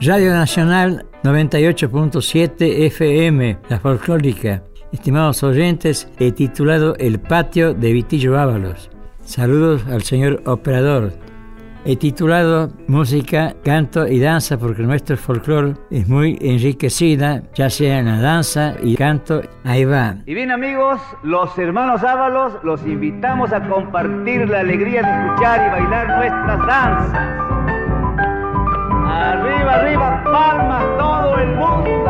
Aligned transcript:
Radio 0.00 0.32
Nacional 0.32 1.06
98.7 1.22 2.84
FM, 2.84 3.58
la 3.70 3.80
folclórica. 3.80 4.62
Estimados 4.92 5.42
oyentes, 5.42 6.08
he 6.18 6.30
titulado 6.30 6.94
El 6.96 7.18
patio 7.18 7.72
de 7.72 7.92
Vitillo 7.92 8.38
Ábalos. 8.38 8.90
Saludos 9.22 9.86
al 9.86 10.02
señor 10.02 10.42
operador. 10.44 11.14
He 11.88 11.94
titulado 11.94 12.68
Música, 12.88 13.54
Canto 13.62 14.08
y 14.08 14.18
Danza 14.18 14.58
porque 14.58 14.82
nuestro 14.82 15.16
folclore 15.16 15.74
es 15.92 16.08
muy 16.08 16.36
enriquecida, 16.40 17.44
ya 17.54 17.70
sea 17.70 18.00
en 18.00 18.06
la 18.06 18.20
danza 18.20 18.74
y 18.82 18.96
canto. 18.96 19.40
Ahí 19.62 19.84
va. 19.84 20.16
Y 20.26 20.34
bien 20.34 20.50
amigos, 20.50 21.00
los 21.22 21.56
hermanos 21.56 22.02
Ábalos 22.02 22.54
los 22.64 22.84
invitamos 22.84 23.52
a 23.52 23.68
compartir 23.68 24.48
la 24.48 24.60
alegría 24.60 25.00
de 25.00 25.26
escuchar 25.26 25.64
y 25.64 25.70
bailar 25.70 26.08
nuestras 26.08 26.66
danzas. 26.66 27.46
Arriba, 29.06 29.74
arriba, 29.74 30.24
palmas 30.24 30.84
todo 30.98 31.38
el 31.38 31.54
mundo. 31.54 32.05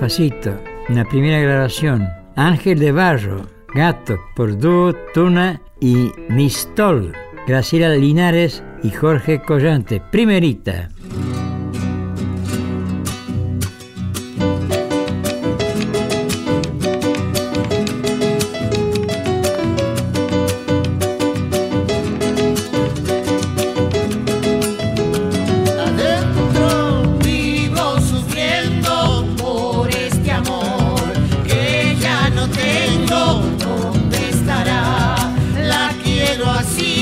Despacito, 0.00 0.58
la 0.88 1.04
primera 1.04 1.38
grabación. 1.40 2.08
Ángel 2.34 2.78
de 2.78 2.90
Barro, 2.90 3.46
Gato, 3.74 4.18
por 4.34 4.58
dúo, 4.58 4.94
Tuna 5.12 5.60
y 5.78 6.10
Mistol. 6.30 7.12
Graciela 7.46 7.90
Linares 7.90 8.64
y 8.82 8.92
Jorge 8.92 9.42
Collante. 9.42 10.00
Primerita. 10.10 10.88
Bien 36.78 36.99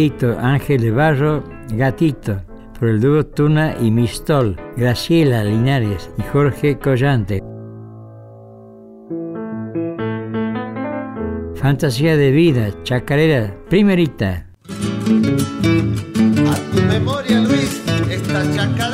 cantadito, 0.00 0.38
Ángel 0.40 0.80
de 0.80 0.90
Barro, 0.90 1.44
Gatito, 1.72 2.40
por 2.78 2.88
el 2.88 3.00
dúo 3.00 3.26
Tuna 3.26 3.74
y 3.80 3.90
Mistol, 3.90 4.56
Graciela 4.76 5.44
Linares 5.44 6.10
y 6.18 6.22
Jorge 6.22 6.78
Collante. 6.78 7.42
Fantasía 11.56 12.16
de 12.16 12.30
vida, 12.30 12.70
chacarera, 12.82 13.54
primerita. 13.68 14.46
A 16.48 16.54
tu 16.74 16.82
memoria, 16.88 17.40
Luis, 17.40 17.82
esta 18.08 18.42
chacadera. 18.54 18.89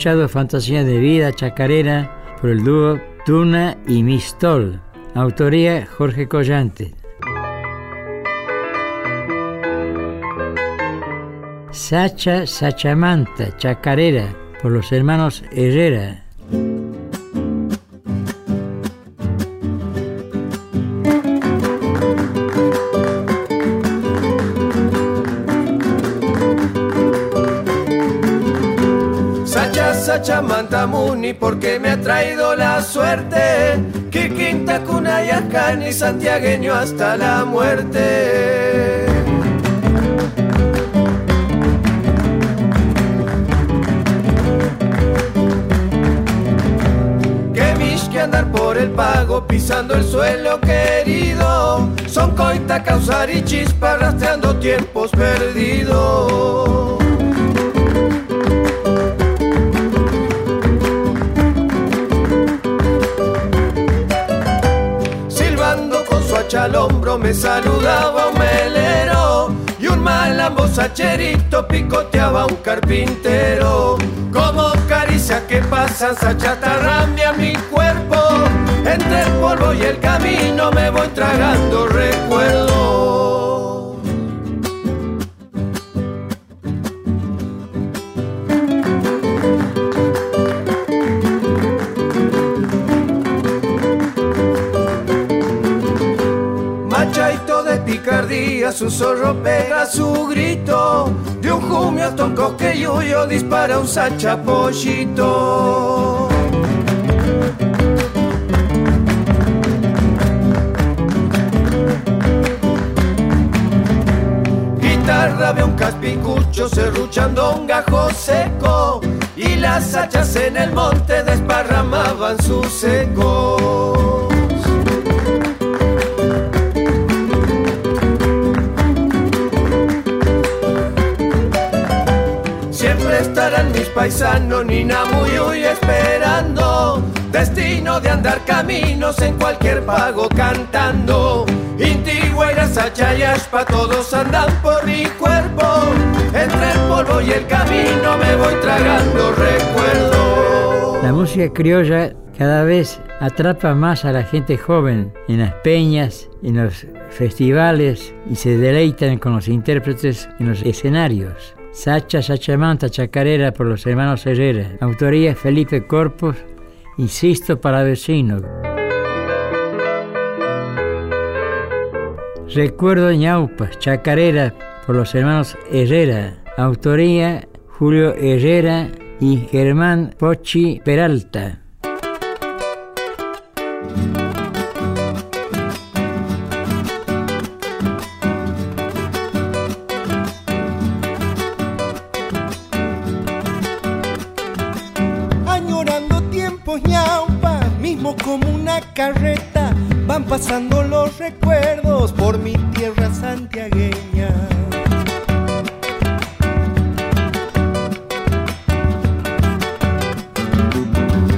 Escuchado 0.00 0.30
Fantasía 0.30 0.82
de 0.82 0.98
Vida 0.98 1.30
Chacarera 1.30 2.38
por 2.40 2.48
el 2.48 2.64
dúo 2.64 2.98
Tuna 3.26 3.76
y 3.86 4.02
Mistol. 4.02 4.80
Autoría 5.14 5.84
Jorge 5.84 6.26
Collante. 6.26 6.94
Sacha 11.70 12.46
Sachamanta 12.46 13.54
Chacarera 13.58 14.34
por 14.62 14.72
los 14.72 14.90
hermanos 14.90 15.44
Herrera. 15.52 16.24
Sacha 30.20 30.42
Mantamuni 30.42 31.32
porque 31.32 31.80
me 31.80 31.88
ha 31.88 31.98
traído 31.98 32.54
la 32.54 32.82
suerte. 32.82 33.78
Kikinta 34.10 34.82
Kunayacán 34.82 35.90
santiagueño 35.94 36.74
hasta 36.74 37.16
la 37.16 37.46
muerte. 37.46 39.06
Que 48.12 48.20
andar 48.20 48.50
por 48.50 48.76
el 48.76 48.90
pago 48.90 49.46
pisando 49.46 49.94
el 49.94 50.04
suelo 50.04 50.60
querido. 50.60 51.88
Son 52.08 52.34
coita 52.36 52.82
causar 52.82 53.30
y 53.30 53.42
chispa 53.42 53.96
rastreando 53.96 54.56
tiempos 54.56 55.12
perdidos. 55.12 56.99
Al 66.54 66.74
hombro 66.74 67.16
me 67.16 67.32
saludaba 67.32 68.26
un 68.26 68.38
melero 68.38 69.54
y 69.78 69.86
un 69.86 70.00
malambo 70.00 70.66
sacherito 70.66 71.66
picoteaba 71.68 72.46
un 72.46 72.56
carpintero. 72.56 73.96
Como 74.32 74.72
caricia 74.88 75.46
que 75.46 75.58
pasan, 75.58 76.16
sachatarrambia 76.16 77.32
mi 77.34 77.52
cuerpo. 77.52 78.16
Entre 78.84 79.22
el 79.22 79.32
polvo 79.40 79.72
y 79.74 79.82
el 79.82 80.00
camino 80.00 80.72
me 80.72 80.90
voy 80.90 81.08
tragando 81.08 81.86
recuerdos. 81.86 82.79
Su 98.72 98.90
zorro 98.90 99.34
pega 99.42 99.86
su 99.86 100.26
grito. 100.26 101.12
De 101.40 101.52
un 101.52 101.60
jumio 101.60 102.14
tonco 102.14 102.56
que 102.56 102.78
yuyo 102.78 103.26
dispara 103.26 103.78
un 103.78 103.88
sachapollito. 103.88 106.28
Guitarra 114.78 115.52
ve 115.52 115.64
un 115.64 115.72
caspicucho 115.72 116.68
serruchando 116.68 117.56
un 117.56 117.66
gajo 117.66 118.10
seco. 118.10 119.00
Y 119.36 119.56
las 119.56 119.94
hachas 119.94 120.36
en 120.36 120.56
el 120.56 120.72
monte 120.72 121.22
desparramaban 121.22 122.40
su 122.42 122.62
seco. 122.64 123.69
Mis 133.74 133.88
paisanos 133.88 134.64
ni 134.64 134.82
Namuyuy 134.82 135.64
esperando 135.64 137.02
destino 137.30 138.00
de 138.00 138.08
andar 138.08 138.42
caminos 138.46 139.20
en 139.20 139.36
cualquier 139.36 139.84
pago 139.84 140.28
cantando. 140.28 141.44
Intigüeras, 141.78 142.78
pa 143.50 143.64
todos 143.64 144.14
andan 144.14 144.50
por 144.62 144.86
mi 144.86 145.04
cuerpo. 145.18 145.64
Entre 146.32 146.72
el 146.72 146.78
polvo 146.88 147.20
y 147.20 147.30
el 147.32 147.46
camino 147.46 148.16
me 148.18 148.36
voy 148.36 148.54
tragando 148.62 149.32
recuerdos. 149.32 151.02
La 151.02 151.12
música 151.12 151.52
criolla 151.52 152.14
cada 152.38 152.64
vez 152.64 153.00
atrapa 153.20 153.74
más 153.74 154.06
a 154.06 154.12
la 154.12 154.22
gente 154.22 154.56
joven 154.56 155.12
en 155.28 155.40
las 155.40 155.52
peñas, 155.62 156.30
en 156.42 156.56
los 156.56 156.86
festivales 157.10 158.14
y 158.30 158.36
se 158.36 158.56
deleitan 158.56 159.18
con 159.18 159.34
los 159.34 159.48
intérpretes 159.48 160.28
en 160.38 160.48
los 160.48 160.62
escenarios. 160.62 161.54
Sacha 161.72 162.20
Sachamanta 162.20 162.90
Chacarera 162.90 163.52
por 163.52 163.66
los 163.66 163.86
hermanos 163.86 164.26
Herrera. 164.26 164.76
Autoría 164.80 165.34
Felipe 165.34 165.86
Corpus. 165.86 166.36
Insisto 166.98 167.60
para 167.60 167.82
vecinos. 167.82 168.42
Recuerdo 172.52 173.12
Ñaupas, 173.12 173.78
Chacarera 173.78 174.52
por 174.84 174.96
los 174.96 175.14
hermanos 175.14 175.56
Herrera. 175.70 176.38
Autoría 176.56 177.46
Julio 177.78 178.14
Herrera 178.14 178.88
y 179.20 179.36
Germán 179.36 180.14
Pochi 180.18 180.80
Peralta. 180.84 181.60
Pasando 200.30 200.82
los 200.82 201.18
recuerdos 201.18 202.12
por 202.12 202.38
mi 202.38 202.52
tierra 202.74 203.12
santiagueña. 203.12 204.28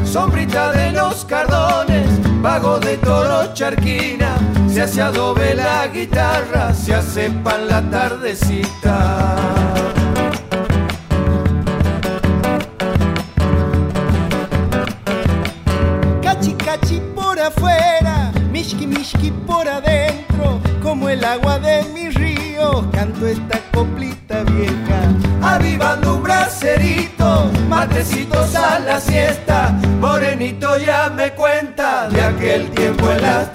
Sombrita 0.04 0.72
de 0.72 0.92
los 0.92 1.24
cardones, 1.24 2.06
vago 2.42 2.78
de 2.80 2.98
toro 2.98 3.54
charquina, 3.54 4.36
se 4.68 4.82
hace 4.82 5.00
adobe 5.00 5.54
la 5.54 5.88
guitarra, 5.88 6.74
se 6.74 6.94
hace 6.94 7.30
pan 7.30 7.68
la 7.68 7.80
tardecita. 7.90 10.01
Afuera 17.42 18.32
Mishki 18.52 18.86
mishki 18.86 19.30
por 19.46 19.66
adentro, 19.66 20.60
como 20.82 21.08
el 21.08 21.24
agua 21.24 21.58
de 21.58 21.82
mi 21.94 22.10
río, 22.10 22.86
canto 22.92 23.26
esta 23.26 23.58
coplita 23.72 24.44
vieja. 24.44 25.00
Avivando 25.42 26.16
un 26.16 26.22
bracerito, 26.22 27.50
matecitos 27.68 28.54
a 28.54 28.78
la 28.78 29.00
siesta, 29.00 29.70
morenito 30.00 30.76
ya 30.76 31.08
me 31.08 31.32
cuenta 31.32 32.10
de 32.10 32.20
aquel 32.20 32.70
tiempo 32.72 33.10
en 33.10 33.22
las 33.22 33.48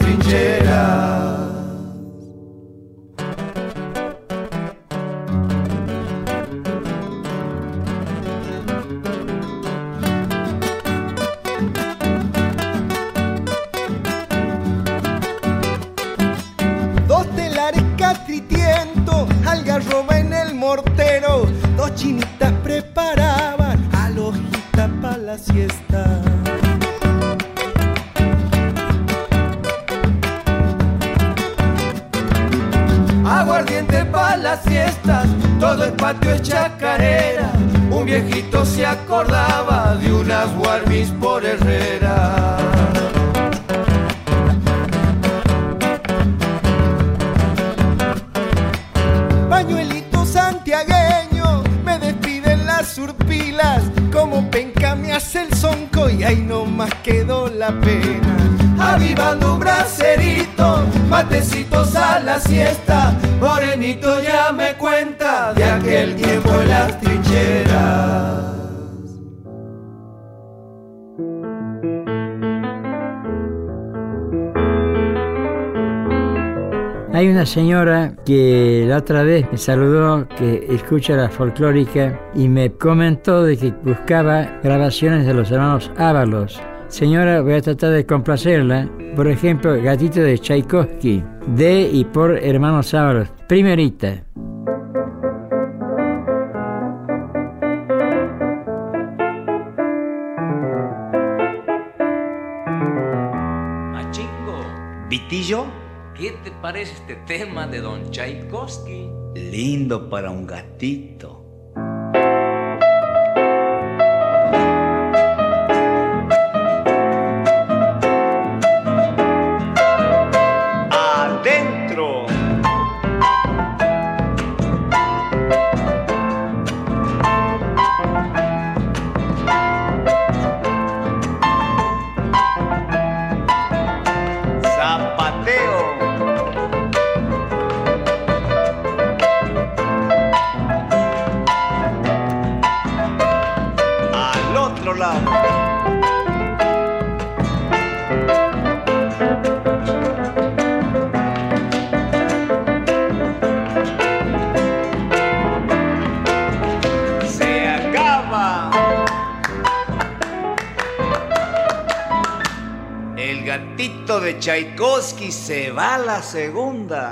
Hay 77.18 77.30
una 77.30 77.48
señora 77.48 78.14
que 78.28 78.86
la 78.88 78.98
otra 78.98 79.24
vez 79.24 79.52
me 79.52 79.58
saludó 79.58 80.28
que 80.38 80.68
escucha 80.70 81.16
la 81.16 81.30
folclórica 81.30 82.22
y 82.36 82.48
me 82.48 82.74
comentó 82.74 83.42
de 83.42 83.58
que 83.58 83.72
buscaba 83.72 84.60
grabaciones 84.64 85.26
de 85.26 85.34
los 85.34 85.50
hermanos 85.50 85.92
Ábalos. 85.98 86.62
Señora, 86.90 87.42
voy 87.42 87.54
a 87.54 87.62
tratar 87.62 87.94
de 87.94 88.06
complacerla. 88.06 88.88
Por 89.16 89.28
ejemplo, 89.28 89.82
Gatito 89.82 90.20
de 90.20 90.38
Tchaikovsky, 90.38 91.24
de 91.48 91.90
y 91.92 92.06
por 92.06 92.38
hermanos 92.38 92.94
Ábalos. 92.94 93.30
Primerita. 93.48 94.24
Machingo, 103.92 104.64
Vitillo, 105.10 105.66
¿qué 106.68 106.74
te 106.74 106.80
parece 106.80 106.94
este 106.94 107.16
tema 107.28 107.66
de 107.66 107.80
Don 107.80 108.12
Tchaikovsky? 108.12 109.10
lindo 109.36 110.10
para 110.10 110.32
un 110.32 110.46
gatito. 110.46 111.47
La 165.98 166.22
segunda. 166.22 167.12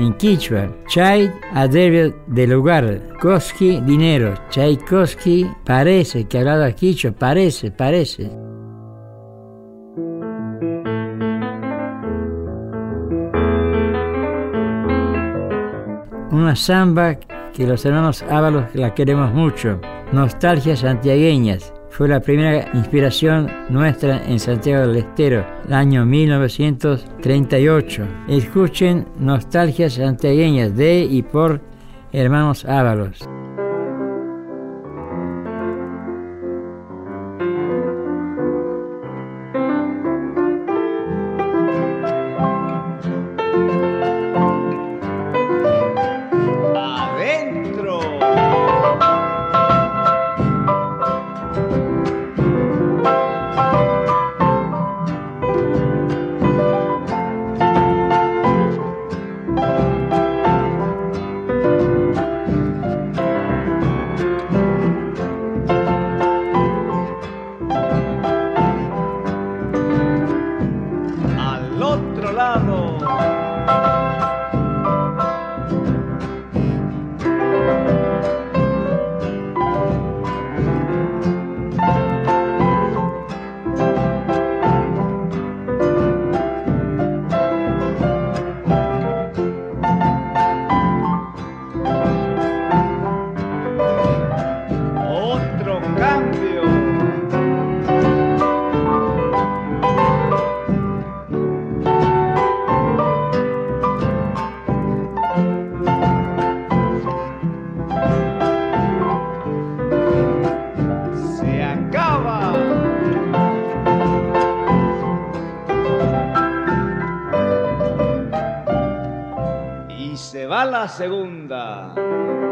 En 0.00 0.14
Quichua, 0.14 0.74
Chai, 0.88 1.30
adverbio 1.52 2.14
de 2.26 2.46
lugar, 2.46 3.02
Koski, 3.20 3.82
dinero. 3.82 4.32
Tchaikovsky 4.48 5.46
parece 5.66 6.26
que 6.26 6.38
hablaba 6.38 6.72
Quichua, 6.72 7.12
parece, 7.12 7.70
parece. 7.70 8.30
Una 16.30 16.56
samba 16.56 17.16
que 17.52 17.66
los 17.66 17.84
hermanos 17.84 18.22
Ábalos 18.22 18.74
la 18.74 18.94
queremos 18.94 19.34
mucho. 19.34 19.82
Nostalgias 20.12 20.78
santiagueñas. 20.78 21.74
Fue 21.90 22.08
la 22.08 22.20
primera 22.20 22.70
inspiración 22.72 23.50
nuestra 23.68 24.24
en 24.26 24.38
Santiago 24.38 24.86
del 24.86 24.96
Estero, 24.98 25.44
el 25.66 25.72
año 25.74 26.06
1938. 26.06 28.04
Escuchen 28.28 29.06
Nostalgias 29.18 29.94
santiagueñas 29.94 30.76
de 30.76 31.00
y 31.00 31.22
por 31.22 31.60
hermanos 32.12 32.64
Ábalos. 32.64 33.28
Segunda. 121.00 122.49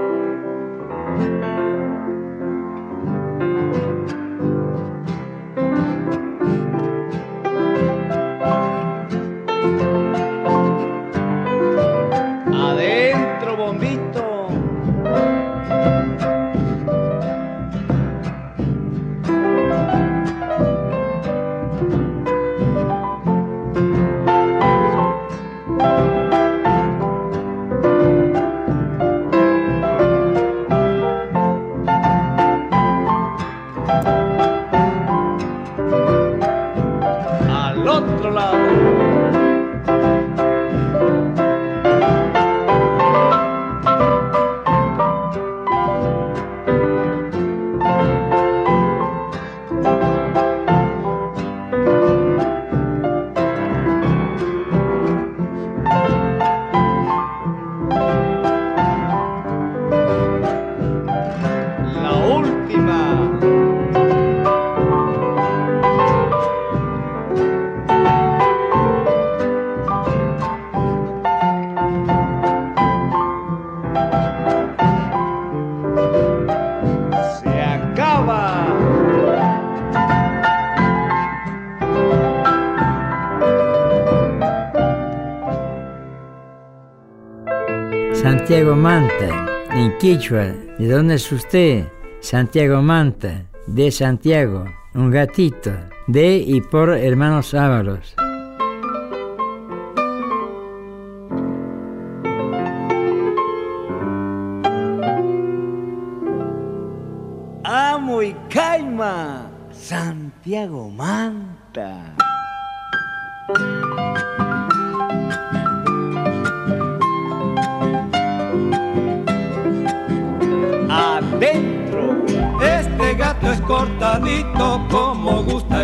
Santiago 88.49 88.77
Manta, 88.77 89.47
en 89.73 89.99
Quichua. 89.99 90.55
¿De 90.79 90.89
dónde 90.89 91.17
es 91.17 91.31
usted? 91.31 91.85
Santiago 92.21 92.81
Manta, 92.81 93.45
de 93.67 93.91
Santiago, 93.91 94.65
un 94.95 95.11
gatito, 95.11 95.71
de 96.07 96.39
y 96.39 96.63
por 96.63 96.89
hermanos 96.89 97.53
Ábalos. 97.53 98.15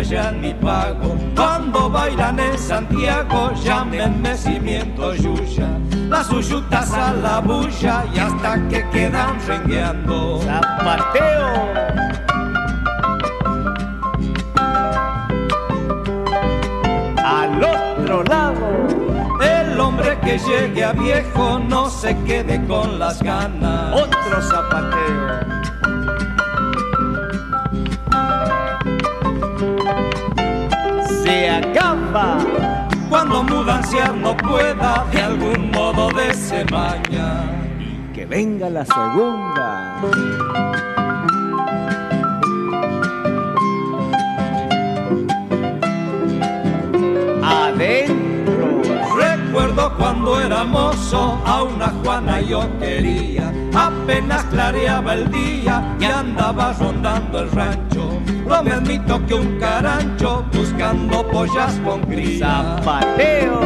Ya 0.09 0.31
mi 0.31 0.53
pago. 0.53 1.15
Cuando 1.35 1.89
bailan 1.89 2.39
en 2.39 2.57
Santiago, 2.57 3.51
llámenme 3.63 4.37
cimiento 4.37 5.13
yuya. 5.15 5.67
Las 6.09 6.29
uyutas 6.29 6.93
a 6.93 7.13
la 7.13 7.39
bulla 7.39 8.05
y 8.13 8.19
hasta 8.19 8.67
que 8.67 8.87
quedan 8.89 9.35
rengueando. 9.47 10.39
Zapateo. 10.41 11.47
Al 17.23 17.63
otro 17.63 18.23
lado. 18.23 18.65
El 19.41 19.79
hombre 19.79 20.17
que 20.19 20.37
llegue 20.37 20.83
a 20.83 20.93
viejo 20.93 21.59
no 21.59 21.89
se 21.89 22.15
quede 22.23 22.63
con 22.67 22.99
las 22.99 23.21
ganas. 23.21 24.01
Otro 24.01 24.41
zapateo. 24.41 25.44
Mudanciar 33.65 34.15
no 34.15 34.37
pueda, 34.37 35.07
de 35.11 35.21
algún 35.23 35.71
modo 35.71 36.11
de 36.11 36.31
semaña. 36.35 37.49
Que 38.13 38.23
venga 38.23 38.69
la 38.69 38.85
segunda. 38.85 39.95
Adentro. 47.41 48.83
Recuerdo 49.17 49.97
cuando 49.97 50.39
era 50.39 50.63
mozo, 50.63 51.41
a 51.43 51.63
una 51.63 51.87
Juana 51.87 52.41
yo 52.41 52.69
quería. 52.77 53.51
Apenas 53.73 54.43
clareaba 54.43 55.15
el 55.15 55.31
día 55.31 55.95
y 55.99 56.05
andaba 56.05 56.71
rondando 56.73 57.39
el 57.39 57.49
rancho. 57.49 57.94
No 58.45 58.61
me 58.61 58.71
admito 58.71 59.25
que 59.25 59.33
un 59.33 59.59
carancho 59.59 60.45
buscando 60.53 61.25
pollas 61.27 61.79
con 61.83 62.01
cría. 62.01 62.77
Zapateo. 62.77 63.59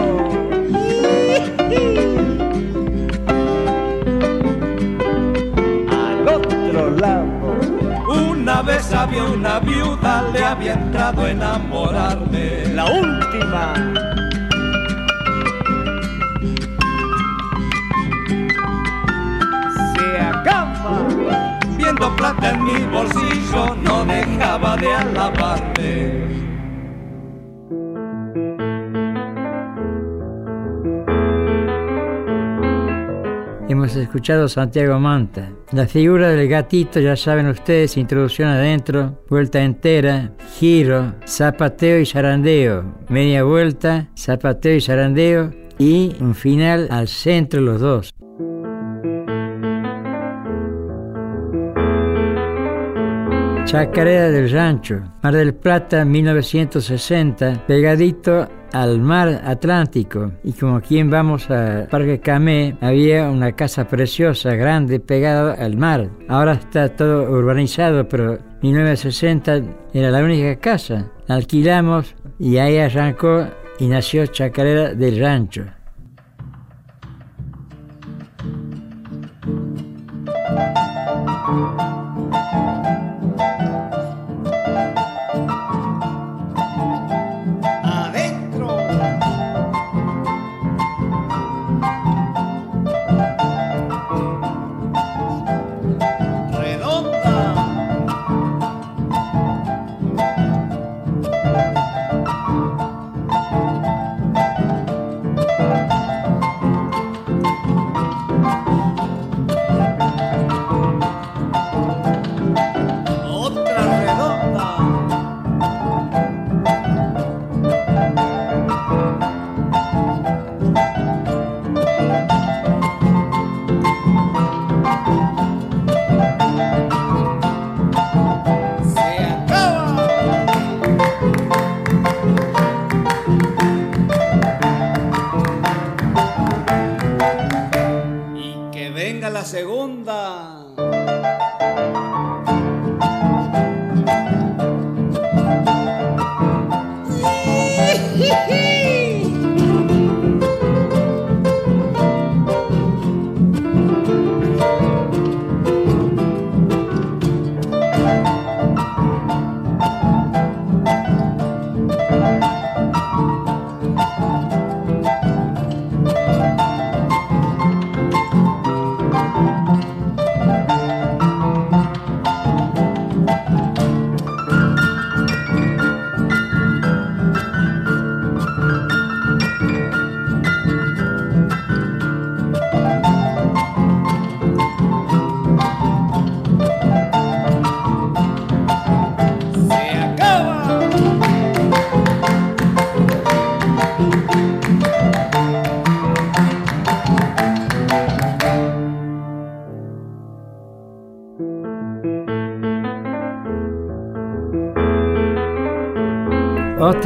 Al 5.92 6.28
otro 6.28 6.92
lado. 6.92 7.60
Una 8.32 8.62
vez 8.62 8.94
había 8.94 9.24
una 9.26 9.60
viuda, 9.60 10.24
le 10.32 10.44
había 10.44 10.74
entrado 10.74 11.24
a 11.24 11.32
enamorarme. 11.32 12.66
La 12.74 12.86
última. 12.86 13.74
Plata 22.00 22.50
en 22.52 22.64
mi 22.66 22.84
bolsillo, 22.92 23.76
no 23.76 24.04
dejaba 24.04 24.76
de 24.76 24.94
alabarme. 24.94 26.30
Hemos 33.70 33.96
escuchado 33.96 34.50
Santiago 34.50 35.00
Manta. 35.00 35.52
La 35.72 35.88
figura 35.88 36.30
del 36.30 36.50
gatito, 36.50 37.00
ya 37.00 37.16
saben 37.16 37.48
ustedes, 37.48 37.96
introducción 37.96 38.50
adentro, 38.50 39.24
vuelta 39.30 39.64
entera, 39.64 40.32
giro, 40.58 41.14
zapateo 41.26 42.00
y 42.00 42.06
zarandeo, 42.06 42.84
media 43.08 43.44
vuelta, 43.44 44.10
zapateo 44.18 44.76
y 44.76 44.82
zarandeo 44.82 45.52
y 45.78 46.16
un 46.20 46.36
final 46.36 46.88
al 46.92 47.08
centro 47.08 47.62
los 47.62 47.80
dos. 47.80 48.14
Chacarera 53.70 54.32
del 54.32 54.50
Rancho, 54.50 55.00
Mar 55.22 55.36
del 55.36 55.54
Plata, 55.54 56.04
1960, 56.04 57.68
pegadito 57.68 58.48
al 58.74 59.00
mar 59.00 59.44
Atlántico. 59.46 60.32
Y 60.44 60.54
como 60.54 60.82
quien 60.82 61.12
vamos 61.12 61.52
a 61.52 61.86
Parque 61.88 62.20
Camé, 62.20 62.76
había 62.82 63.30
una 63.30 63.52
casa 63.52 63.88
preciosa, 63.88 64.56
grande, 64.56 65.00
pegada 65.00 65.54
al 65.54 65.78
mar. 65.78 66.10
Ahora 66.28 66.54
está 66.54 66.90
todo 66.90 67.32
urbanizado, 67.32 68.10
pero 68.10 68.40
1960 68.64 69.62
era 69.94 70.10
la 70.10 70.24
única 70.24 70.56
casa. 70.56 71.06
La 71.28 71.36
alquilamos 71.36 72.16
y 72.40 72.58
ahí 72.58 72.80
arrancó 72.80 73.46
y 73.78 73.86
nació 73.86 74.26
Chacarera 74.26 74.96
del 74.96 75.20
Rancho. 75.20 75.66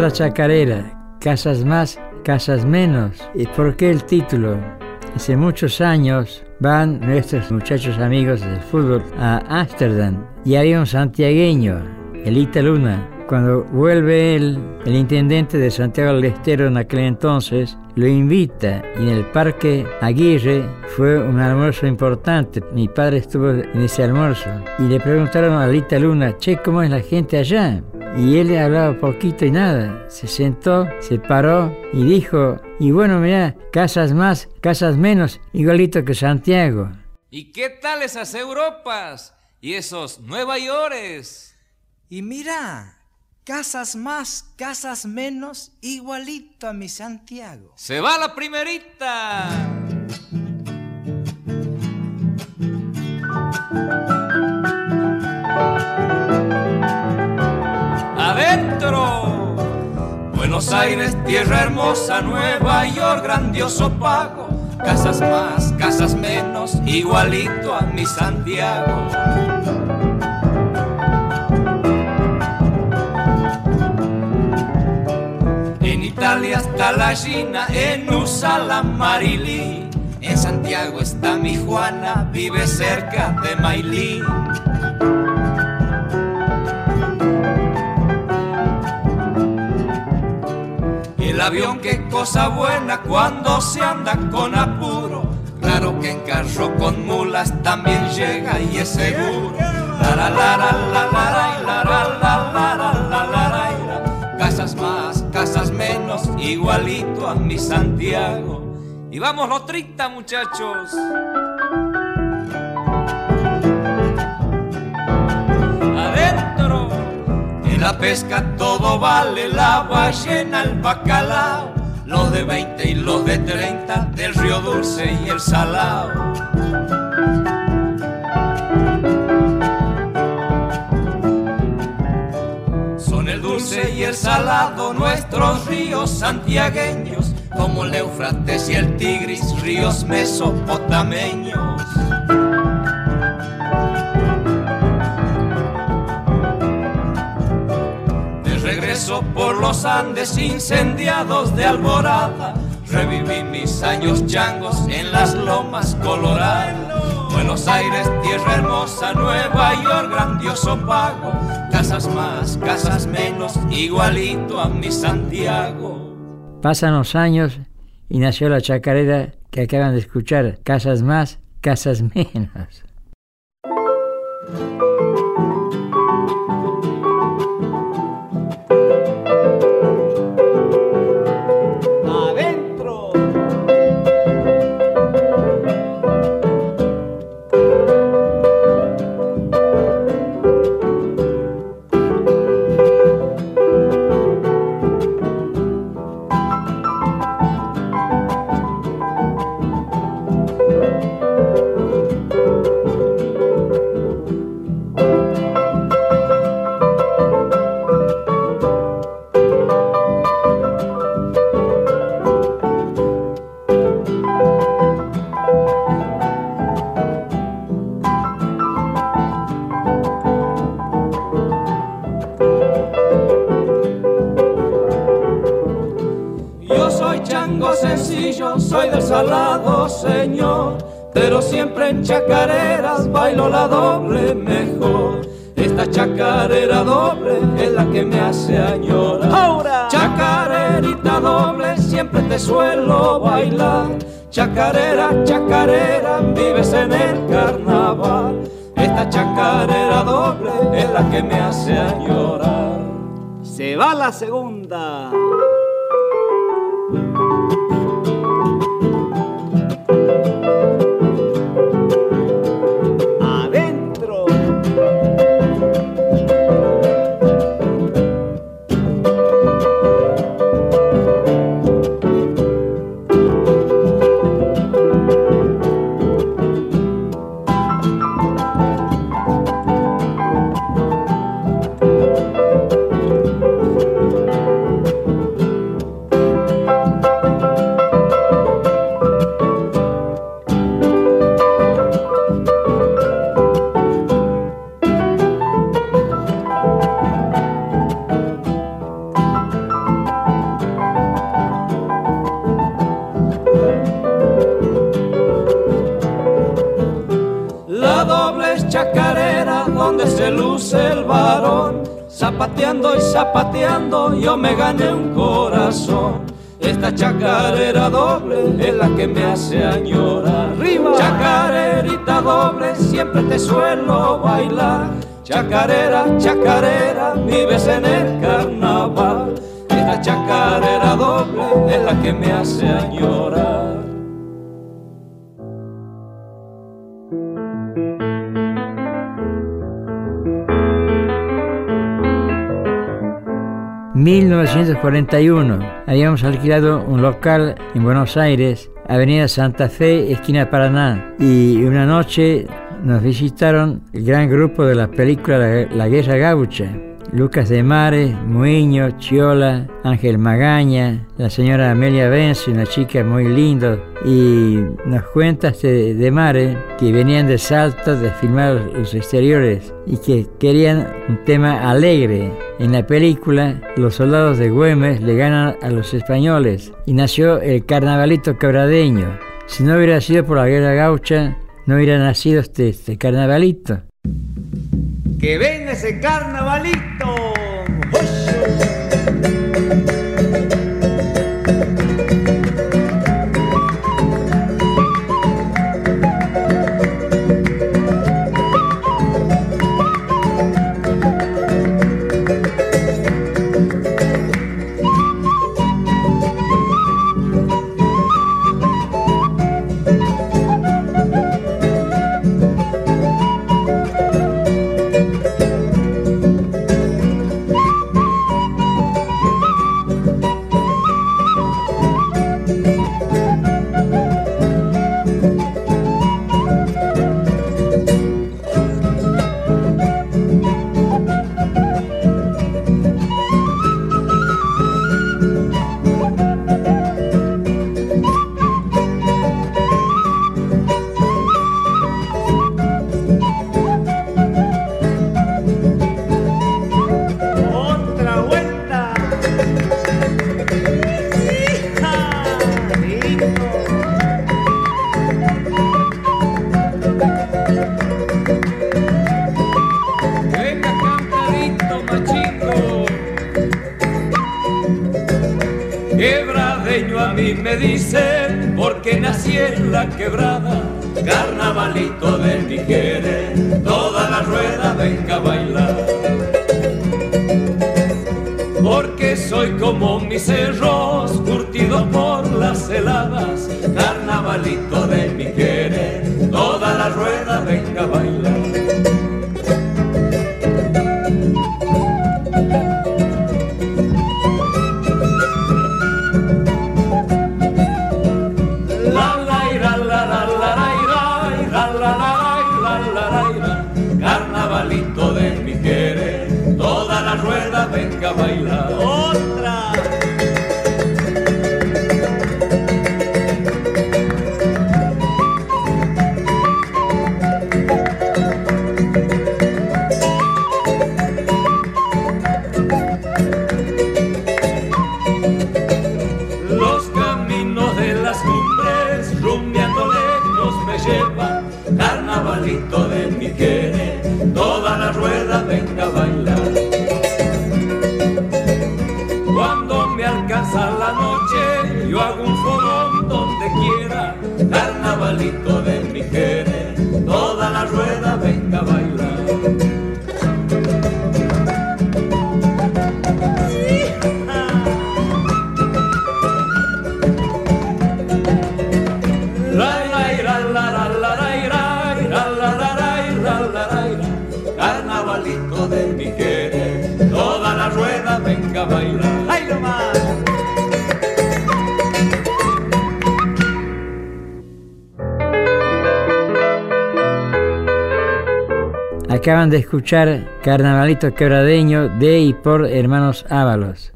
Otra 0.03 0.11
chacarera, 0.11 1.17
casas 1.21 1.63
más, 1.63 1.97
casas 2.25 2.65
menos. 2.65 3.23
¿Y 3.35 3.47
por 3.47 3.77
qué 3.77 3.89
el 3.89 4.03
título? 4.03 4.57
Hace 5.15 5.37
muchos 5.37 5.79
años 5.79 6.43
van 6.59 6.99
nuestros 6.99 7.49
muchachos 7.49 7.97
amigos 7.99 8.41
del 8.41 8.59
fútbol 8.59 9.01
a 9.17 9.37
Ámsterdam 9.47 10.25
y 10.43 10.55
había 10.55 10.81
un 10.81 10.87
santiagueño, 10.87 11.81
Elita 12.25 12.61
Luna. 12.61 13.09
Cuando 13.29 13.63
vuelve 13.63 14.35
él, 14.35 14.59
el 14.85 14.93
intendente 14.93 15.57
de 15.57 15.71
Santiago 15.71 16.15
del 16.15 16.25
Estero 16.25 16.67
en 16.67 16.75
aquel 16.75 16.99
entonces 16.99 17.77
lo 17.95 18.05
invita 18.05 18.83
y 18.99 19.03
en 19.03 19.07
el 19.07 19.25
Parque 19.27 19.85
Aguirre 20.01 20.65
fue 20.97 21.17
un 21.17 21.39
almuerzo 21.39 21.87
importante. 21.87 22.61
Mi 22.73 22.89
padre 22.89 23.19
estuvo 23.19 23.51
en 23.51 23.81
ese 23.81 24.03
almuerzo 24.03 24.49
y 24.79 24.83
le 24.83 24.99
preguntaron 24.99 25.53
a 25.53 25.69
Elita 25.69 25.97
Luna, 25.97 26.37
che, 26.39 26.57
¿cómo 26.57 26.81
es 26.81 26.89
la 26.89 26.99
gente 26.99 27.37
allá? 27.37 27.81
Y 28.15 28.37
él 28.37 28.49
le 28.49 28.59
hablaba 28.59 28.99
poquito 28.99 29.43
y 29.43 29.49
nada. 29.49 30.07
Se 30.07 30.27
sentó, 30.27 30.87
se 31.01 31.17
paró 31.17 31.75
y 31.93 32.03
dijo, 32.03 32.61
y 32.79 32.91
bueno, 32.91 33.19
mira, 33.19 33.55
casas 33.71 34.13
más, 34.13 34.49
casas 34.61 34.97
menos, 34.97 35.41
igualito 35.51 36.05
que 36.05 36.13
Santiago. 36.13 36.91
¿Y 37.31 37.51
qué 37.51 37.69
tal 37.69 38.03
esas 38.03 38.35
Europas? 38.35 39.33
¿Y 39.61 39.73
esos 39.73 40.19
Nueva 40.19 40.59
Yorkes? 40.59 41.55
Y 42.07 42.21
mira, 42.21 42.99
casas 43.43 43.95
más, 43.95 44.45
casas 44.57 45.07
menos, 45.07 45.71
igualito 45.81 46.67
a 46.67 46.73
mi 46.73 46.89
Santiago. 46.89 47.73
Se 47.75 47.99
va 47.99 48.19
la 48.19 48.35
primerita. 48.35 49.72
Buenos 60.35 60.73
Aires, 60.73 61.15
tierra 61.25 61.61
hermosa, 61.61 62.21
Nueva 62.21 62.85
York, 62.85 63.23
grandioso 63.23 63.89
pago. 63.91 64.49
Casas 64.83 65.21
más, 65.21 65.71
casas 65.77 66.15
menos, 66.15 66.81
igualito 66.85 67.73
a 67.73 67.83
mi 67.83 68.05
Santiago. 68.05 69.07
En 75.79 76.03
Italia 76.03 76.57
está 76.57 76.91
la 76.91 77.15
Gina, 77.15 77.67
en 77.69 78.13
USA 78.13 78.59
la 78.59 78.83
Marilí. 78.83 79.89
En 80.19 80.37
Santiago 80.37 80.99
está 80.99 81.37
mi 81.37 81.55
Juana, 81.55 82.29
vive 82.33 82.67
cerca 82.67 83.33
de 83.43 83.55
Mailí. 83.55 84.21
avión, 91.43 91.79
qué 91.79 92.07
cosa 92.09 92.47
buena 92.47 93.01
cuando 93.01 93.59
se 93.61 93.81
anda 93.81 94.17
con 94.31 94.55
apuro. 94.55 95.23
Claro 95.61 95.99
que 95.99 96.11
en 96.11 96.19
carro 96.21 96.75
con 96.77 97.05
mulas 97.05 97.53
también 97.63 98.09
llega 98.09 98.59
y 98.59 98.77
es 98.77 98.89
seguro. 98.89 99.53
La, 99.57 100.15
la, 100.15 100.29
la, 100.29 100.73
casas 104.37 104.75
más, 104.75 105.23
casas 105.31 105.71
menos, 105.71 106.29
igualito 106.37 107.27
a 107.27 107.35
mi 107.35 107.57
Santiago. 107.57 108.61
Y 109.11 109.19
vamos 109.19 109.47
los 109.47 109.65
30 109.65 110.09
muchachos. 110.09 110.91
La 117.83 117.97
pesca 117.97 118.41
todo 118.57 118.97
vale, 118.97 119.49
la 119.49 119.81
ballena, 119.81 120.63
el 120.63 120.79
bacalao. 120.79 121.73
Los 122.05 122.31
de 122.31 122.43
20 122.43 122.89
y 122.89 122.95
los 122.95 123.25
de 123.25 123.37
30, 123.39 124.11
del 124.15 124.33
río 124.35 124.61
dulce 124.61 125.19
y 125.25 125.29
el 125.29 125.41
salao. 125.41 126.09
Son 132.97 133.27
el 133.27 133.41
dulce 133.41 133.91
y 133.91 134.03
el 134.03 134.15
salado 134.15 134.93
nuestros 134.93 135.65
ríos 135.65 136.09
santiagueños, 136.09 137.33
como 137.53 137.83
el 137.83 137.95
Eufrates 137.95 138.69
y 138.69 138.75
el 138.75 138.95
Tigris, 138.95 139.61
ríos 139.61 140.05
mesopotameños. 140.05 141.82
Los 149.73 149.85
Andes 149.85 150.37
incendiados 150.37 151.55
de 151.55 151.65
alborada, 151.65 152.53
reviví 152.91 153.43
mis 153.43 153.81
años 153.81 154.23
changos 154.27 154.87
en 154.87 155.11
las 155.11 155.33
lomas 155.33 155.95
coloradas. 155.95 156.75
Buenos 157.33 157.67
Aires, 157.67 158.07
tierra 158.21 158.57
hermosa, 158.57 159.13
Nueva 159.13 159.73
York, 159.81 160.11
grandioso 160.11 160.79
pago, 160.85 161.31
casas 161.71 162.07
más, 162.07 162.55
casas 162.57 163.07
menos, 163.07 163.59
igualito 163.71 164.61
a 164.61 164.69
mi 164.69 164.91
Santiago. 164.91 166.59
Pasan 166.61 166.93
los 166.93 167.15
años 167.15 167.57
y 168.09 168.19
nació 168.19 168.49
la 168.49 168.61
chacarera 168.61 169.31
que 169.49 169.61
acaban 169.61 169.93
de 169.93 170.01
escuchar, 170.01 170.59
casas 170.63 171.01
más, 171.01 171.39
casas 171.61 172.03
menos. 172.13 172.83
Chacarera 236.03 236.83
doble 236.83 237.39
es 237.57 237.71
la 237.71 237.85
que 237.85 238.03
me 238.03 238.19
hace 238.19 238.57
añorar. 238.57 239.31
Ahora. 239.31 239.87
Chacarerita 239.89 241.19
doble, 241.19 241.77
siempre 241.77 242.21
te 242.23 242.37
suelo 242.37 243.19
bailar. 243.21 243.87
Chacarera, 244.29 245.23
chacarera, 245.23 246.19
vives 246.35 246.73
en 246.73 246.91
el 246.91 247.25
carnaval. 247.27 248.43
Esta 248.75 249.09
chacarera 249.09 250.03
doble 250.03 250.51
es 250.73 250.89
la 250.89 251.09
que 251.09 251.23
me 251.23 251.35
hace 251.35 251.77
añorar. 251.77 252.79
Se 253.41 253.75
va 253.77 253.93
la 253.93 254.11
segunda. 254.11 255.11
Chacarera 317.03 317.89
doble 317.89 318.55
es 318.59 318.75
la 318.75 318.87
que 318.95 319.07
me 319.07 319.25
hace 319.25 319.61
añorar. 319.61 320.51
¡Arriba! 320.57 320.93
Chacarerita 320.97 322.21
doble, 322.21 322.75
siempre 322.75 323.23
te 323.23 323.37
suelo 323.37 324.19
bailar. 324.19 324.91
Chacarera, 325.23 326.05
chacarera, 326.17 327.15
vives 327.25 327.67
en 327.67 327.85
el 327.85 328.21
carnaval. 328.21 329.35
Esta 329.69 329.99
chacarera 329.99 330.95
doble 330.95 331.75
es 331.75 331.83
la 331.83 332.01
que 332.01 332.13
me 332.13 332.31
hace 332.31 332.69
añorar. 332.69 333.72
1941 344.03 345.59
habíamos 345.87 346.25
alquilado 346.25 346.83
un 346.85 347.01
local 347.01 347.55
en 347.73 347.83
Buenos 347.83 348.17
Aires, 348.17 348.69
Avenida 348.89 349.29
Santa 349.29 349.69
Fe, 349.69 350.11
esquina 350.11 350.49
Paraná, 350.49 351.15
y 351.19 351.63
una 351.63 351.85
noche 351.85 352.45
nos 352.83 353.01
visitaron 353.01 353.81
el 353.93 354.03
gran 354.03 354.29
grupo 354.29 354.65
de 354.65 354.75
la 354.75 354.91
película 354.91 355.67
La 355.71 355.87
Guerra 355.87 356.17
Gaucha. 356.17 356.69
Lucas 357.13 357.47
de 357.47 357.61
Mares, 357.63 358.11
Muiño, 358.25 358.97
Chiola, 358.97 359.67
Ángel 359.83 360.17
Magaña, 360.17 361.07
la 361.17 361.29
señora 361.29 361.71
Amelia 361.71 362.09
Benz, 362.09 362.47
una 362.47 362.65
chica 362.65 363.03
muy 363.03 363.29
linda, 363.29 363.77
y 364.05 364.59
nos 364.85 365.03
cuenta 365.09 365.49
este 365.49 365.93
de 365.93 366.11
Mare 366.11 366.57
que 366.77 366.91
venían 366.91 367.27
de 367.27 367.37
Salto 367.37 367.95
de 367.95 368.11
filmar 368.11 368.55
los 368.73 368.93
exteriores 368.93 369.73
y 369.85 369.97
que 369.97 370.27
querían 370.39 370.87
un 371.07 371.23
tema 371.23 371.69
alegre. 371.69 372.31
En 372.59 372.73
la 372.73 372.85
película, 372.85 373.61
los 373.77 373.95
soldados 373.95 374.37
de 374.37 374.49
Güemes 374.49 375.01
le 375.01 375.15
ganan 375.15 375.55
a 375.61 375.69
los 375.69 375.93
españoles 375.93 376.71
y 376.85 376.93
nació 376.93 377.41
el 377.41 377.65
carnavalito 377.65 378.37
quebradeño. 378.37 379.19
Si 379.47 379.63
no 379.63 379.75
hubiera 379.75 380.01
sido 380.01 380.25
por 380.25 380.37
la 380.37 380.47
guerra 380.47 380.73
gaucha, 380.73 381.37
no 381.65 381.75
hubiera 381.75 381.97
nacido 381.97 382.41
este, 382.41 382.69
este 382.69 382.97
carnavalito. 382.97 383.81
¡Que 385.19 385.37
venga 385.37 385.71
ese 385.71 385.99
carnavalito! 385.99 387.33
Acaban 390.33 390.62
de 579.53 579.59
escuchar 579.59 580.25
Carnavalito 580.41 581.13
Quebradeño 581.13 581.87
de 581.87 582.19
y 582.21 582.33
por 582.33 582.65
Hermanos 582.65 583.23
Ábalos. 583.29 583.93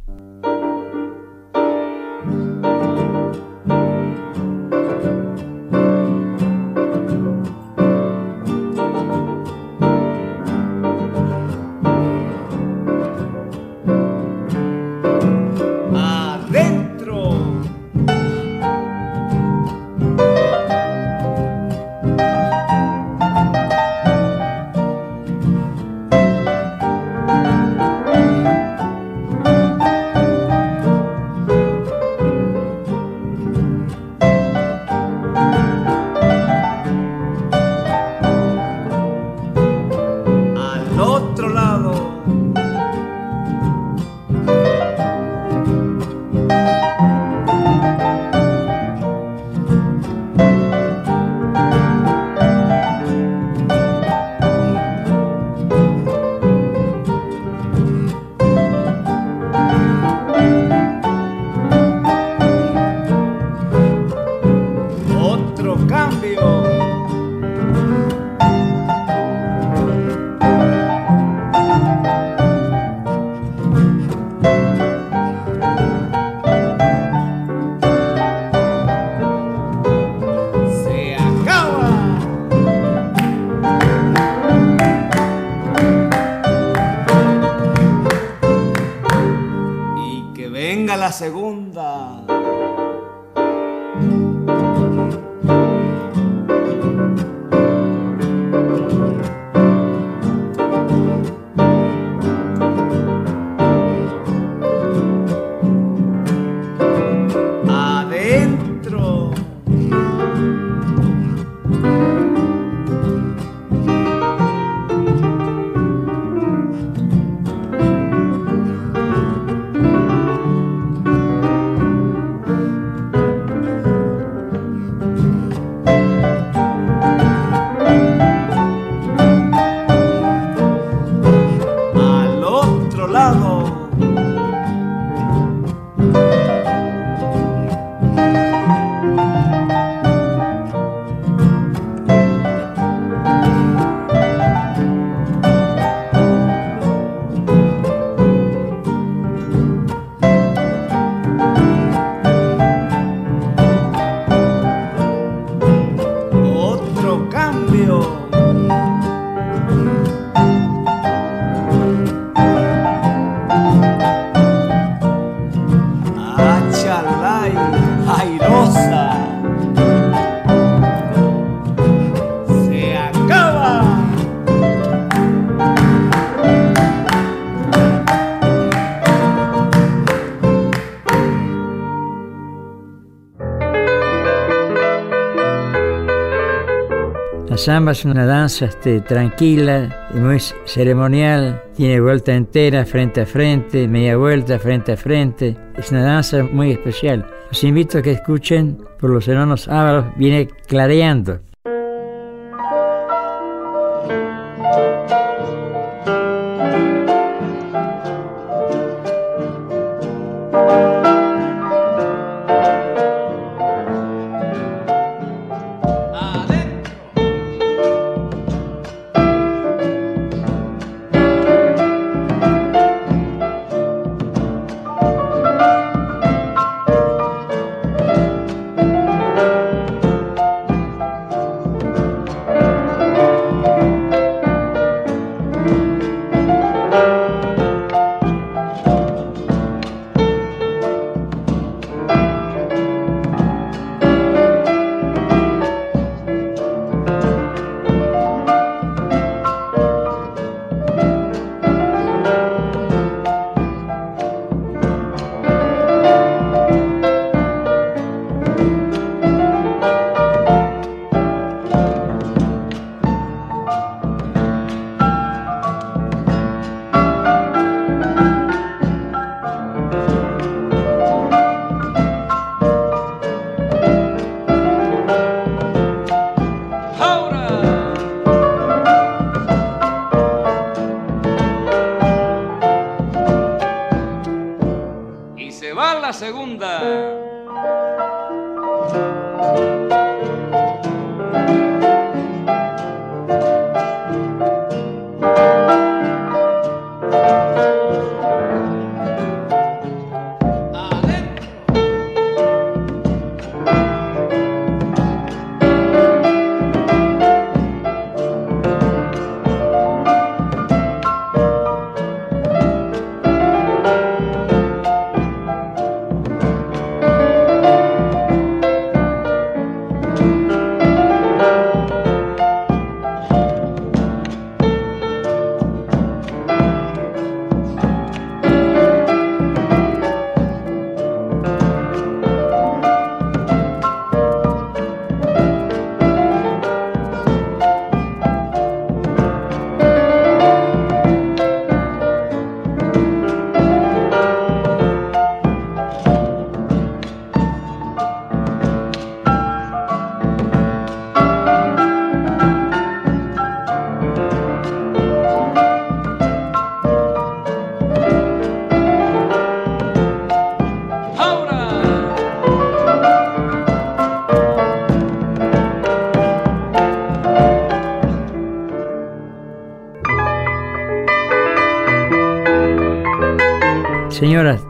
Samba 187.67 187.91
es 187.91 188.05
una 188.05 188.25
danza 188.25 188.63
este, 188.63 189.01
tranquila, 189.01 190.07
muy 190.13 190.39
ceremonial, 190.63 191.61
tiene 191.75 191.99
vuelta 191.99 192.33
entera, 192.33 192.85
frente 192.85 193.19
a 193.19 193.25
frente, 193.25 193.89
media 193.89 194.15
vuelta, 194.15 194.57
frente 194.57 194.93
a 194.93 194.95
frente. 194.95 195.57
Es 195.75 195.91
una 195.91 196.01
danza 196.01 196.43
muy 196.43 196.71
especial. 196.71 197.25
Los 197.49 197.61
invito 197.65 197.97
a 197.97 198.01
que 198.01 198.11
escuchen 198.11 198.77
por 198.97 199.09
los 199.09 199.27
hermanos 199.27 199.67
Ávaros, 199.67 200.05
viene 200.15 200.47
clareando. 200.65 201.41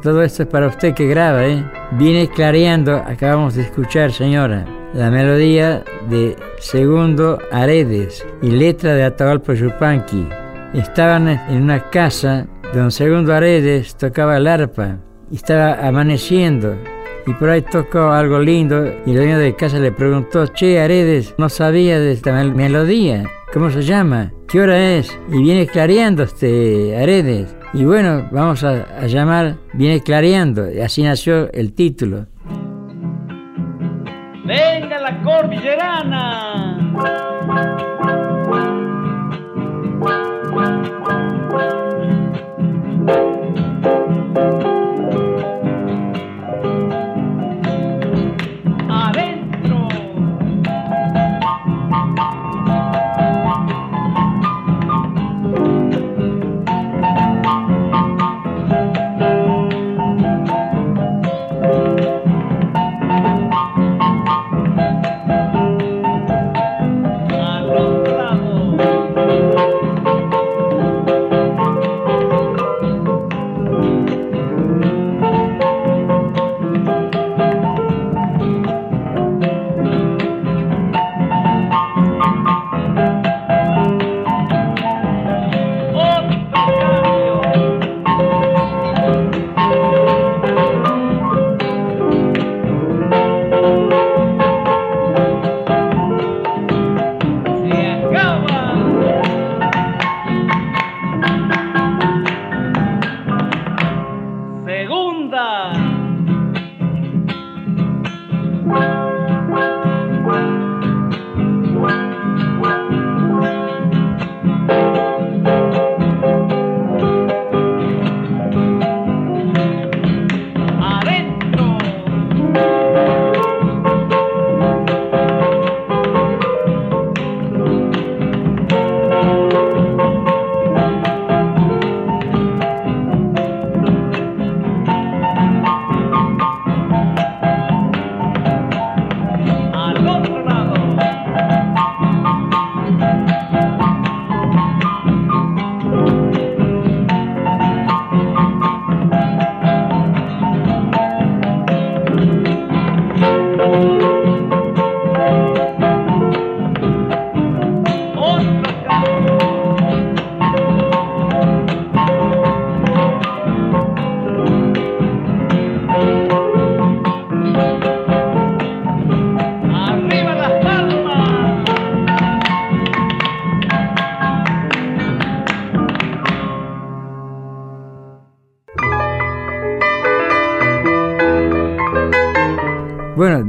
Todo 0.01 0.23
esto 0.23 0.43
es 0.43 0.49
para 0.49 0.67
usted 0.67 0.93
que 0.93 1.07
graba, 1.07 1.45
¿eh? 1.45 1.63
Viene 1.91 2.29
clareando, 2.29 2.95
acabamos 2.95 3.55
de 3.55 3.63
escuchar, 3.63 4.11
señora, 4.11 4.65
la 4.93 5.11
melodía 5.11 5.83
de 6.09 6.35
Segundo 6.59 7.39
Aredes 7.51 8.25
y 8.41 8.51
letra 8.51 8.93
de 8.93 9.03
Atahualpa 9.03 9.53
Yupanqui. 9.53 10.27
Estaban 10.73 11.27
en 11.27 11.63
una 11.63 11.89
casa 11.89 12.47
Don 12.73 12.91
Segundo 12.91 13.33
Aredes 13.33 13.95
tocaba 13.95 14.38
el 14.38 14.45
arpa 14.45 14.97
y 15.31 15.35
estaba 15.35 15.88
amaneciendo 15.88 16.75
y 17.25 17.33
por 17.33 17.49
ahí 17.49 17.61
tocó 17.61 18.11
algo 18.11 18.39
lindo 18.39 18.85
y 19.05 19.11
el 19.11 19.15
dueño 19.15 19.39
de 19.39 19.55
casa 19.55 19.79
le 19.79 19.91
preguntó, 19.91 20.47
che 20.47 20.79
Aredes, 20.79 21.33
no 21.38 21.47
sabía 21.47 21.97
de 21.99 22.11
esta 22.11 22.43
melodía, 22.43 23.23
¿cómo 23.53 23.69
se 23.69 23.83
llama? 23.83 24.33
¿Qué 24.47 24.61
hora 24.61 24.95
es? 24.95 25.17
Y 25.31 25.41
viene 25.41 25.65
clareando 25.65 26.23
este 26.23 26.97
Aredes. 26.97 27.57
Y 27.74 27.84
bueno, 27.86 28.28
vamos 28.32 28.63
a, 28.63 29.05
llamar 29.07 29.55
Viene 29.74 30.01
clareando, 30.01 30.72
y 30.72 30.80
así 30.80 31.03
nació 31.03 31.51
el 31.51 31.74
título. 31.74 32.26
Venga 34.45 34.99
la 34.99 35.22
cordillerana. 35.24 36.66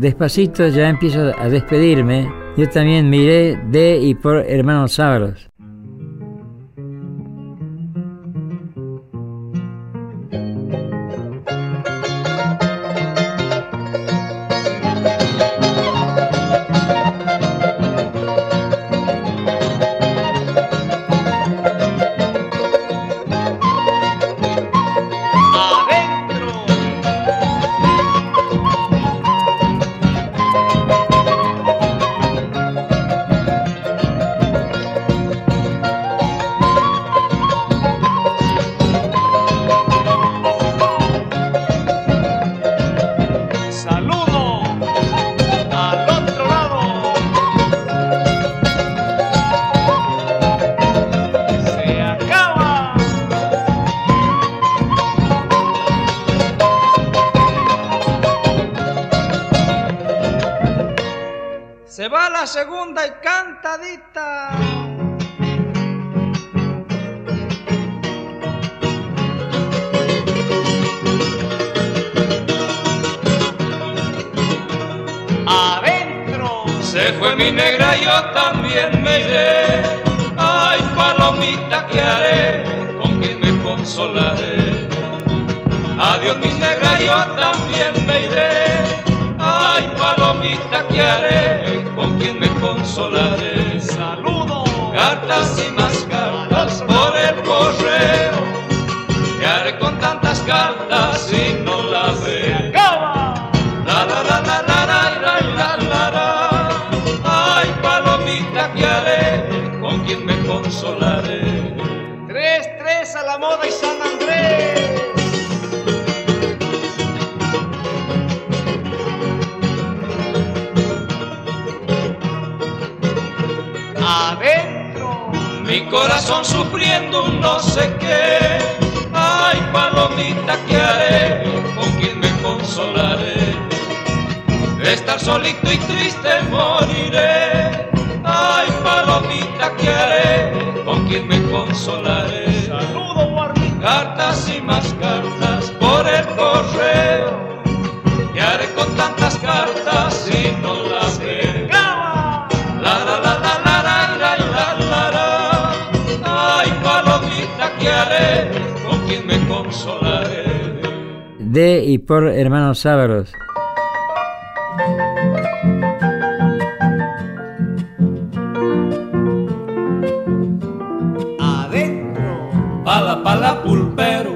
Despacito 0.09 0.67
ya 0.69 0.89
empiezo 0.89 1.33
a 1.39 1.49
despedirme. 1.51 2.27
Yo 2.57 2.67
también 2.71 3.11
miré 3.11 3.61
de 3.71 3.99
y 3.99 4.15
por 4.15 4.37
Hermanos 4.37 4.93
Sábalos. 4.93 5.48
Corazón 125.91 126.45
sufriendo 126.45 127.25
un 127.25 127.41
no 127.41 127.61
sé 127.61 127.95
qué. 127.99 128.39
Ay, 129.13 129.59
palomita, 129.73 130.57
¿qué 130.67 130.77
haré? 130.77 131.43
¿Con 131.77 131.91
quién 132.01 132.21
me 132.21 132.31
consolaré? 132.43 133.57
estar 134.83 135.21
solito 135.21 135.71
y 135.73 135.77
triste 135.79 136.29
moriré. 136.51 137.91
Ay, 138.25 138.69
palomita, 138.83 139.77
¿qué 139.77 139.89
haré? 139.91 140.85
¿Con 140.85 141.07
quién 141.09 141.29
me 141.29 141.43
consolaré? 141.51 142.67
Saludo, 142.67 143.53
Cartas 143.81 144.51
y 144.55 144.61
más 144.63 144.95
cartas 144.95 145.71
por 145.73 146.09
el 146.09 146.27
correo. 146.37 147.48
De 161.51 161.83
y 161.83 161.97
por 161.97 162.29
hermanos 162.29 162.81
Sábaros. 162.81 163.33
Pala, 172.85 173.23
pala, 173.23 173.63
pulpero, 173.63 174.35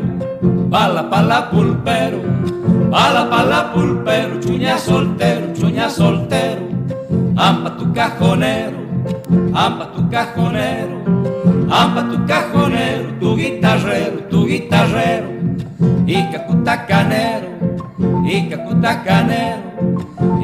pala, 0.70 1.08
pala, 1.08 1.50
pulpero, 1.50 2.18
pala, 2.90 3.28
pala, 3.30 3.72
pulpero, 3.72 4.40
chuña 4.40 4.76
soltero, 4.78 5.52
chuña 5.54 5.88
soltero, 5.88 6.60
ampa 7.36 7.76
tu 7.78 7.92
cajonero, 7.94 8.76
ampa 9.54 9.92
tu 9.92 10.08
cajonero, 10.10 10.98
ampa 11.70 12.08
tu 12.10 12.26
cajonero, 12.26 13.08
tu 13.20 13.36
guitarrero, 13.36 14.18
tu 14.30 14.46
guitarrero, 14.46 15.28
y 16.12 16.30
cacutacanero, 16.30 17.48
y 18.26 18.48
cacutacanero, 18.50 19.62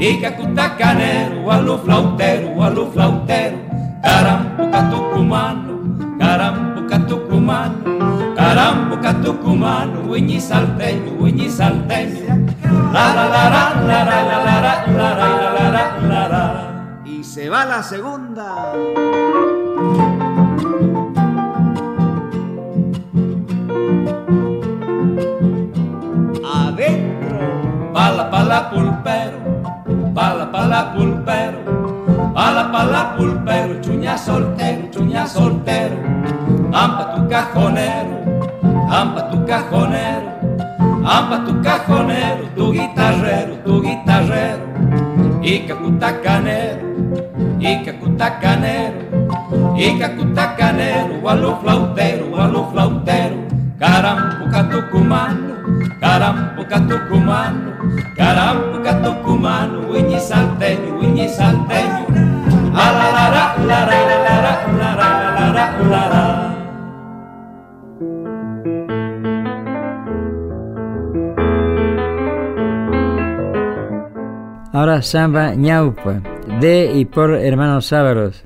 y 0.01 0.19
cacutacanero, 0.19 1.53
a 1.53 1.61
lo 1.61 1.79
flautero, 1.79 2.65
a 2.65 2.71
lo 2.71 2.87
flautero, 2.87 3.59
carampuca 4.03 4.89
tucumano, 4.89 6.17
carampuca 6.19 7.07
tucumano, 7.07 8.35
carampuca 8.35 9.13
tucumano, 9.21 10.11
huiñi 10.11 10.41
salteño, 10.41 11.13
huiñi 11.21 11.51
salteño, 11.51 12.47
la 12.91 13.15
la 13.15 13.29
la 13.29 13.51
la 13.51 13.65
la 13.85 14.05
la 14.05 14.25
la 14.25 14.41
la 14.41 14.75
la 14.97 15.09
la 15.15 15.29
la 15.53 15.71
la 15.71 15.99
la 16.01 16.29
la 16.29 17.03
Y 17.05 17.23
se 17.23 17.51
va 17.51 17.67
la 17.67 17.83
segunda. 17.83 18.73
Adentro. 18.73 19.48
Pala 30.69 30.93
pulpero, 30.93 31.61
pala 32.35 32.69
pala 32.71 33.17
pulpero, 33.17 33.81
chuña 33.81 34.19
soltero, 34.19 34.85
chuña 34.93 35.25
soltero, 35.27 35.97
ampa 36.75 37.05
tu 37.15 37.27
cajonero, 37.27 38.17
ampa 38.93 39.31
tu 39.31 39.47
cajonero, 39.49 40.29
ampa 41.09 41.37
tu 41.47 41.63
cajonero, 41.63 42.45
tu 42.55 42.73
guitarrero, 42.77 43.55
tu 43.65 43.81
guitarrero, 43.81 44.65
y 45.41 45.61
cacutacanero, 45.61 46.85
y 47.59 47.73
cacutacanero, 47.85 49.01
y 49.75 49.99
cacutacanero, 49.99 51.31
a 51.31 51.35
lo 51.35 51.57
flautero, 51.61 52.27
a 52.37 52.47
lo 52.47 52.69
flautero, 52.71 53.37
carampuca 53.79 54.69
tucumano, 54.69 55.48
Carambuca 56.01 56.79
tucumano, 56.89 57.73
carambuca 58.17 58.93
tucumano, 59.03 59.89
wiñi 59.91 60.21
salteño, 60.21 60.99
wiñi 61.01 61.29
salteño. 61.29 62.07
Ah, 62.75 62.91
Alarara. 62.91 63.49
Ahora 74.79 75.03
samba 75.03 75.57
ñaupa, 75.57 76.23
de 76.61 76.93
y 76.95 77.05
por 77.05 77.35
hermanos 77.35 77.87
sábaros. 77.87 78.45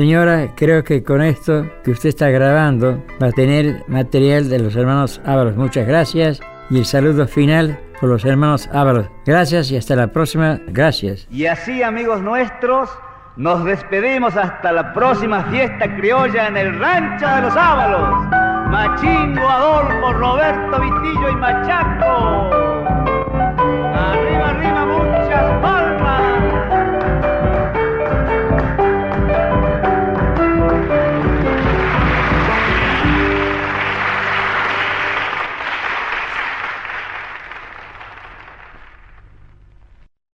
Señora, 0.00 0.54
creo 0.56 0.82
que 0.82 1.04
con 1.04 1.20
esto 1.20 1.66
que 1.84 1.90
usted 1.90 2.08
está 2.08 2.30
grabando 2.30 3.04
va 3.22 3.26
a 3.26 3.32
tener 3.32 3.84
material 3.86 4.48
de 4.48 4.58
los 4.58 4.74
hermanos 4.74 5.20
Ábalos. 5.26 5.56
Muchas 5.56 5.86
gracias. 5.86 6.40
Y 6.70 6.78
el 6.78 6.86
saludo 6.86 7.28
final 7.28 7.78
por 8.00 8.08
los 8.08 8.24
hermanos 8.24 8.66
Ábalos. 8.72 9.10
Gracias 9.26 9.70
y 9.70 9.76
hasta 9.76 9.96
la 9.96 10.06
próxima. 10.06 10.58
Gracias. 10.68 11.28
Y 11.30 11.44
así, 11.44 11.82
amigos 11.82 12.22
nuestros, 12.22 12.88
nos 13.36 13.62
despedimos 13.66 14.34
hasta 14.38 14.72
la 14.72 14.94
próxima 14.94 15.44
fiesta 15.50 15.94
criolla 15.94 16.48
en 16.48 16.56
el 16.56 16.78
rancho 16.78 17.28
de 17.28 17.42
los 17.42 17.54
Ábalos. 17.54 18.26
Machingo, 18.70 19.46
Adolfo, 19.46 20.14
Roberto, 20.14 20.80
Vitillo 20.80 21.28
y 21.28 21.36
Machaco. 21.36 22.59